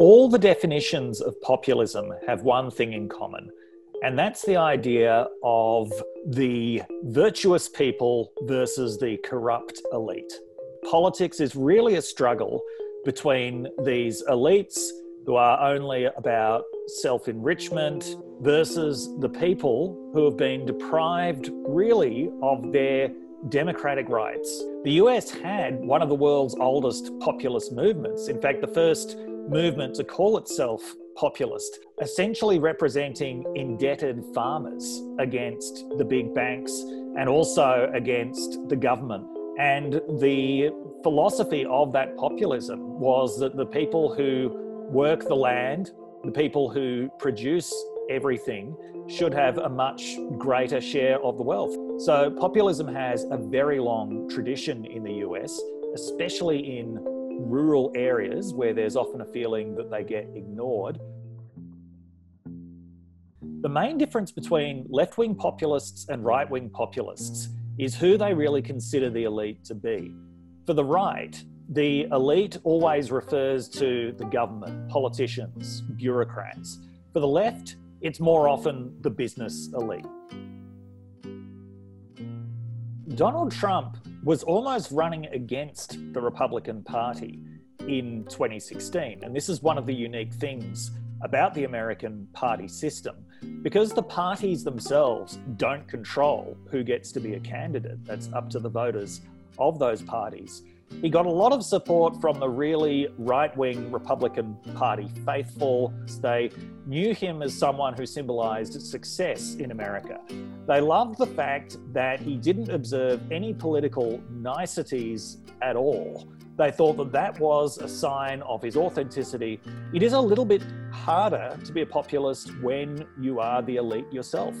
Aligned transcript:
All 0.00 0.30
the 0.30 0.38
definitions 0.38 1.20
of 1.20 1.38
populism 1.42 2.10
have 2.26 2.40
one 2.40 2.70
thing 2.70 2.94
in 2.94 3.06
common, 3.06 3.50
and 4.02 4.18
that's 4.18 4.40
the 4.46 4.56
idea 4.56 5.26
of 5.44 5.92
the 6.26 6.80
virtuous 7.02 7.68
people 7.68 8.32
versus 8.44 8.96
the 8.96 9.18
corrupt 9.18 9.82
elite. 9.92 10.32
Politics 10.90 11.38
is 11.38 11.54
really 11.54 11.96
a 11.96 12.02
struggle 12.02 12.62
between 13.04 13.68
these 13.84 14.22
elites 14.26 14.88
who 15.26 15.34
are 15.34 15.70
only 15.70 16.06
about 16.06 16.64
self 17.02 17.28
enrichment 17.28 18.16
versus 18.40 19.06
the 19.20 19.28
people 19.28 20.10
who 20.14 20.24
have 20.24 20.38
been 20.38 20.64
deprived, 20.64 21.50
really, 21.68 22.30
of 22.42 22.72
their 22.72 23.10
democratic 23.50 24.08
rights. 24.08 24.64
The 24.82 24.92
US 24.92 25.30
had 25.30 25.78
one 25.80 26.00
of 26.00 26.08
the 26.08 26.14
world's 26.14 26.54
oldest 26.58 27.10
populist 27.20 27.72
movements. 27.72 28.28
In 28.28 28.40
fact, 28.40 28.62
the 28.62 28.66
first 28.66 29.18
movement 29.48 29.94
to 29.96 30.04
call 30.04 30.38
itself 30.38 30.82
populist, 31.16 31.80
essentially 32.00 32.58
representing 32.58 33.44
indebted 33.54 34.24
farmers 34.34 35.02
against 35.18 35.84
the 35.98 36.04
big 36.04 36.34
banks 36.34 36.72
and 37.18 37.28
also 37.28 37.90
against 37.94 38.58
the 38.68 38.76
government. 38.76 39.26
And 39.58 39.94
the 40.20 40.70
philosophy 41.02 41.66
of 41.66 41.92
that 41.92 42.16
populism 42.16 42.80
was 42.98 43.38
that 43.40 43.56
the 43.56 43.66
people 43.66 44.14
who 44.14 44.48
work 44.90 45.26
the 45.26 45.34
land, 45.34 45.90
the 46.24 46.32
people 46.32 46.70
who 46.70 47.10
produce 47.18 47.72
everything, 48.08 48.76
should 49.08 49.34
have 49.34 49.58
a 49.58 49.68
much 49.68 50.16
greater 50.38 50.80
share 50.80 51.20
of 51.22 51.36
the 51.36 51.42
wealth. 51.42 51.76
So, 52.00 52.30
populism 52.30 52.86
has 52.94 53.24
a 53.30 53.36
very 53.36 53.80
long 53.80 54.28
tradition 54.28 54.84
in 54.84 55.02
the 55.02 55.14
US, 55.26 55.60
especially 55.94 56.78
in 56.78 56.98
rural 57.48 57.92
areas 57.94 58.52
where 58.52 58.74
there's 58.74 58.96
often 58.96 59.20
a 59.20 59.26
feeling 59.26 59.74
that 59.76 59.90
they 59.90 60.04
get 60.04 60.28
ignored. 60.34 60.98
The 63.62 63.68
main 63.68 63.98
difference 63.98 64.32
between 64.32 64.86
left 64.88 65.18
wing 65.18 65.34
populists 65.34 66.08
and 66.08 66.24
right 66.24 66.48
wing 66.48 66.70
populists 66.70 67.48
is 67.78 67.94
who 67.94 68.16
they 68.16 68.32
really 68.32 68.62
consider 68.62 69.10
the 69.10 69.24
elite 69.24 69.64
to 69.64 69.74
be. 69.74 70.14
For 70.66 70.74
the 70.74 70.84
right, 70.84 71.42
the 71.68 72.02
elite 72.12 72.58
always 72.64 73.10
refers 73.10 73.68
to 73.70 74.12
the 74.18 74.24
government, 74.24 74.88
politicians, 74.88 75.82
bureaucrats. 75.96 76.78
For 77.12 77.20
the 77.20 77.28
left, 77.28 77.76
it's 78.00 78.18
more 78.18 78.48
often 78.48 78.96
the 79.02 79.10
business 79.10 79.68
elite. 79.74 80.06
Donald 83.14 83.52
Trump 83.52 83.98
was 84.22 84.42
almost 84.42 84.90
running 84.90 85.26
against 85.26 85.98
the 86.12 86.20
Republican 86.20 86.82
Party 86.82 87.40
in 87.88 88.24
2016. 88.28 89.20
And 89.22 89.34
this 89.34 89.48
is 89.48 89.62
one 89.62 89.78
of 89.78 89.86
the 89.86 89.94
unique 89.94 90.32
things 90.34 90.90
about 91.22 91.54
the 91.54 91.64
American 91.64 92.28
party 92.32 92.68
system. 92.68 93.16
Because 93.62 93.92
the 93.92 94.02
parties 94.02 94.62
themselves 94.62 95.38
don't 95.56 95.86
control 95.88 96.56
who 96.70 96.82
gets 96.82 97.12
to 97.12 97.20
be 97.20 97.34
a 97.34 97.40
candidate, 97.40 98.04
that's 98.04 98.30
up 98.34 98.50
to 98.50 98.58
the 98.58 98.68
voters 98.68 99.22
of 99.58 99.78
those 99.78 100.02
parties. 100.02 100.62
He 101.00 101.08
got 101.08 101.24
a 101.24 101.30
lot 101.30 101.52
of 101.52 101.64
support 101.64 102.20
from 102.20 102.38
the 102.38 102.48
really 102.48 103.08
right 103.16 103.56
wing 103.56 103.90
Republican 103.90 104.56
Party 104.74 105.08
faithful. 105.24 105.94
They 106.20 106.50
knew 106.86 107.14
him 107.14 107.40
as 107.42 107.56
someone 107.56 107.94
who 107.94 108.04
symbolized 108.04 108.80
success 108.82 109.54
in 109.54 109.70
America. 109.70 110.20
They 110.66 110.80
loved 110.80 111.16
the 111.16 111.26
fact 111.26 111.78
that 111.94 112.20
he 112.20 112.36
didn't 112.36 112.70
observe 112.70 113.20
any 113.32 113.54
political 113.54 114.20
niceties 114.30 115.38
at 115.62 115.74
all. 115.74 116.30
They 116.58 116.70
thought 116.70 116.98
that 116.98 117.12
that 117.12 117.40
was 117.40 117.78
a 117.78 117.88
sign 117.88 118.42
of 118.42 118.60
his 118.60 118.76
authenticity. 118.76 119.60
It 119.94 120.02
is 120.02 120.12
a 120.12 120.20
little 120.20 120.44
bit 120.44 120.62
harder 120.92 121.58
to 121.64 121.72
be 121.72 121.80
a 121.80 121.86
populist 121.86 122.50
when 122.60 123.06
you 123.18 123.40
are 123.40 123.62
the 123.62 123.76
elite 123.76 124.12
yourself. 124.12 124.54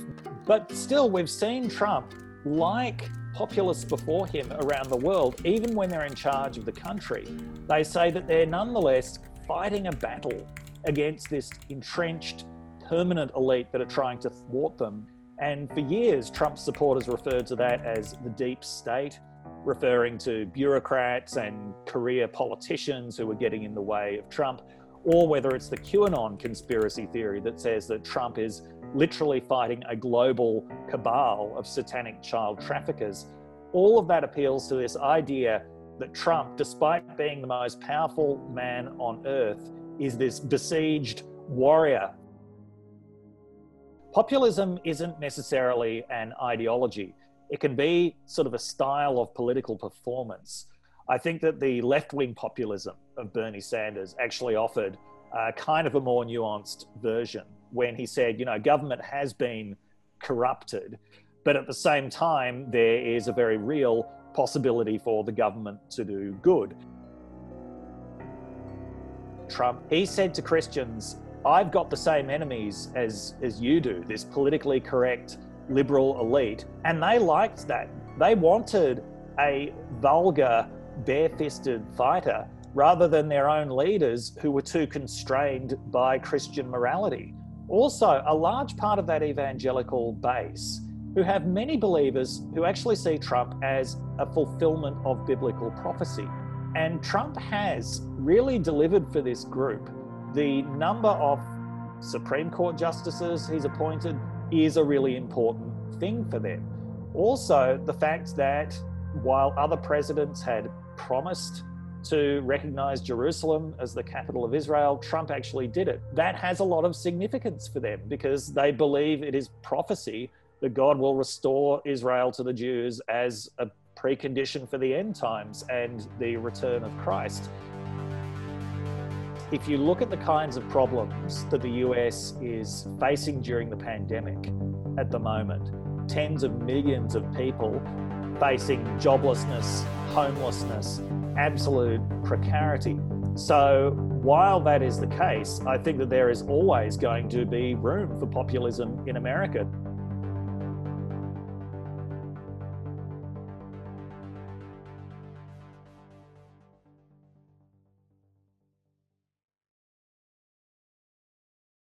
But 0.46 0.72
still, 0.72 1.10
we've 1.10 1.28
seen 1.28 1.68
Trump, 1.68 2.14
like 2.46 3.10
populists 3.34 3.84
before 3.84 4.26
him 4.26 4.52
around 4.52 4.88
the 4.88 4.96
world, 4.96 5.40
even 5.44 5.74
when 5.74 5.88
they're 5.88 6.04
in 6.04 6.14
charge 6.14 6.58
of 6.58 6.64
the 6.64 6.72
country, 6.72 7.26
they 7.68 7.82
say 7.82 8.10
that 8.10 8.26
they're 8.26 8.46
nonetheless 8.46 9.18
fighting 9.46 9.86
a 9.86 9.92
battle 9.92 10.46
against 10.84 11.30
this 11.30 11.50
entrenched, 11.68 12.44
permanent 12.88 13.30
elite 13.36 13.70
that 13.72 13.80
are 13.80 13.86
trying 13.86 14.18
to 14.18 14.30
thwart 14.30 14.76
them. 14.78 15.06
And 15.38 15.70
for 15.72 15.80
years, 15.80 16.30
Trump's 16.30 16.62
supporters 16.62 17.08
referred 17.08 17.46
to 17.46 17.56
that 17.56 17.84
as 17.84 18.16
the 18.24 18.30
deep 18.30 18.64
state 18.64 19.20
referring 19.64 20.18
to 20.18 20.46
bureaucrats 20.46 21.36
and 21.36 21.74
career 21.86 22.26
politicians 22.26 23.16
who 23.16 23.26
were 23.26 23.34
getting 23.34 23.64
in 23.64 23.74
the 23.74 23.82
way 23.82 24.18
of 24.18 24.28
Trump, 24.28 24.62
or 25.04 25.26
whether 25.28 25.50
it's 25.50 25.68
the 25.68 25.76
QAnon 25.76 26.38
conspiracy 26.38 27.06
theory 27.06 27.40
that 27.40 27.60
says 27.60 27.86
that 27.88 28.04
Trump 28.04 28.38
is 28.38 28.62
literally 28.94 29.40
fighting 29.40 29.82
a 29.88 29.96
global 29.96 30.66
cabal 30.88 31.54
of 31.56 31.66
satanic 31.66 32.22
child 32.22 32.60
traffickers. 32.60 33.26
All 33.72 33.98
of 33.98 34.08
that 34.08 34.24
appeals 34.24 34.68
to 34.68 34.74
this 34.74 34.96
idea 34.96 35.62
that 35.98 36.12
Trump, 36.14 36.56
despite 36.56 37.16
being 37.16 37.40
the 37.40 37.46
most 37.46 37.80
powerful 37.80 38.38
man 38.52 38.88
on 38.98 39.26
earth, 39.26 39.70
is 39.98 40.16
this 40.16 40.40
besieged 40.40 41.22
warrior. 41.46 42.10
Populism 44.12 44.78
isn't 44.84 45.20
necessarily 45.20 46.04
an 46.10 46.32
ideology. 46.42 47.14
It 47.50 47.60
can 47.60 47.76
be 47.76 48.16
sort 48.26 48.46
of 48.46 48.54
a 48.54 48.58
style 48.58 49.18
of 49.18 49.34
political 49.34 49.76
performance. 49.76 50.66
I 51.08 51.18
think 51.18 51.40
that 51.42 51.60
the 51.60 51.80
left 51.82 52.12
wing 52.12 52.34
populism 52.34 52.96
of 53.20 53.32
Bernie 53.32 53.60
Sanders 53.60 54.16
actually 54.18 54.56
offered 54.56 54.98
uh, 55.36 55.52
kind 55.56 55.86
of 55.86 55.94
a 55.94 56.00
more 56.00 56.24
nuanced 56.24 56.86
version 57.00 57.44
when 57.70 57.94
he 57.94 58.06
said, 58.06 58.38
you 58.38 58.44
know, 58.44 58.58
government 58.58 59.00
has 59.02 59.32
been 59.32 59.76
corrupted, 60.20 60.98
but 61.44 61.56
at 61.56 61.66
the 61.66 61.74
same 61.74 62.10
time, 62.10 62.70
there 62.70 62.98
is 62.98 63.28
a 63.28 63.32
very 63.32 63.56
real 63.56 64.10
possibility 64.34 64.98
for 64.98 65.24
the 65.24 65.32
government 65.32 65.78
to 65.90 66.04
do 66.04 66.32
good. 66.42 66.74
Trump, 69.48 69.82
he 69.90 70.06
said 70.06 70.34
to 70.34 70.42
Christians, 70.42 71.16
I've 71.44 71.70
got 71.70 71.90
the 71.90 71.96
same 71.96 72.30
enemies 72.30 72.90
as, 72.94 73.34
as 73.42 73.60
you 73.60 73.80
do, 73.80 74.04
this 74.06 74.24
politically 74.24 74.80
correct 74.80 75.38
liberal 75.68 76.20
elite. 76.20 76.66
And 76.84 77.02
they 77.02 77.18
liked 77.18 77.66
that. 77.68 77.88
They 78.18 78.34
wanted 78.34 79.02
a 79.38 79.72
vulgar, 80.00 80.68
bare-fisted 81.06 81.82
fighter 81.96 82.46
rather 82.74 83.08
than 83.08 83.28
their 83.28 83.48
own 83.48 83.68
leaders 83.68 84.36
who 84.40 84.50
were 84.50 84.62
too 84.62 84.86
constrained 84.86 85.76
by 85.90 86.18
Christian 86.18 86.68
morality. 86.68 87.34
Also, 87.68 88.22
a 88.26 88.34
large 88.34 88.76
part 88.76 88.98
of 88.98 89.06
that 89.06 89.22
evangelical 89.22 90.12
base 90.12 90.80
who 91.14 91.22
have 91.22 91.46
many 91.46 91.76
believers 91.76 92.42
who 92.54 92.64
actually 92.64 92.96
see 92.96 93.18
Trump 93.18 93.54
as 93.62 93.96
a 94.18 94.26
fulfillment 94.32 94.96
of 95.04 95.26
biblical 95.26 95.70
prophecy. 95.72 96.26
And 96.76 97.02
Trump 97.02 97.36
has 97.36 98.02
really 98.04 98.58
delivered 98.58 99.10
for 99.12 99.20
this 99.20 99.44
group. 99.44 99.90
The 100.34 100.62
number 100.62 101.08
of 101.08 101.40
Supreme 102.00 102.50
Court 102.50 102.78
justices 102.78 103.48
he's 103.48 103.64
appointed, 103.64 104.16
is 104.50 104.76
a 104.76 104.84
really 104.84 105.16
important 105.16 105.72
thing 106.00 106.28
for 106.30 106.38
them. 106.38 106.66
Also, 107.14 107.80
the 107.84 107.92
fact 107.92 108.36
that 108.36 108.78
while 109.22 109.54
other 109.58 109.76
presidents 109.76 110.42
had 110.42 110.70
promised 110.96 111.64
to 112.04 112.40
recognize 112.40 113.00
Jerusalem 113.00 113.74
as 113.78 113.94
the 113.94 114.02
capital 114.02 114.44
of 114.44 114.54
Israel, 114.54 114.98
Trump 114.98 115.30
actually 115.30 115.66
did 115.66 115.88
it. 115.88 116.00
That 116.14 116.34
has 116.36 116.60
a 116.60 116.64
lot 116.64 116.84
of 116.84 116.96
significance 116.96 117.68
for 117.68 117.80
them 117.80 118.00
because 118.08 118.52
they 118.52 118.70
believe 118.70 119.22
it 119.22 119.34
is 119.34 119.48
prophecy 119.62 120.30
that 120.60 120.74
God 120.74 120.98
will 120.98 121.14
restore 121.14 121.82
Israel 121.84 122.32
to 122.32 122.42
the 122.42 122.52
Jews 122.52 123.00
as 123.08 123.50
a 123.58 123.70
precondition 123.96 124.68
for 124.68 124.78
the 124.78 124.94
end 124.94 125.14
times 125.14 125.64
and 125.70 126.06
the 126.18 126.36
return 126.36 126.84
of 126.84 126.96
Christ. 126.98 127.48
If 129.52 129.68
you 129.68 129.78
look 129.78 130.00
at 130.00 130.10
the 130.10 130.16
kinds 130.16 130.56
of 130.56 130.68
problems 130.68 131.44
that 131.46 131.60
the 131.60 131.70
US 131.86 132.34
is 132.40 132.86
facing 133.00 133.42
during 133.42 133.68
the 133.68 133.76
pandemic 133.76 134.52
at 134.96 135.10
the 135.10 135.18
moment, 135.18 136.08
tens 136.08 136.44
of 136.44 136.62
millions 136.62 137.14
of 137.14 137.24
people 137.34 137.80
facing 138.38 138.84
joblessness, 138.98 139.84
homelessness, 140.12 141.00
absolute 141.40 142.02
precarity. 142.22 142.98
So, 143.34 143.92
while 144.22 144.60
that 144.60 144.82
is 144.82 145.00
the 145.00 145.06
case, 145.06 145.60
I 145.66 145.78
think 145.78 145.96
that 145.98 146.10
there 146.10 146.28
is 146.28 146.42
always 146.42 146.98
going 146.98 147.30
to 147.30 147.46
be 147.46 147.74
room 147.74 148.18
for 148.18 148.26
populism 148.26 149.08
in 149.08 149.16
America. 149.16 149.66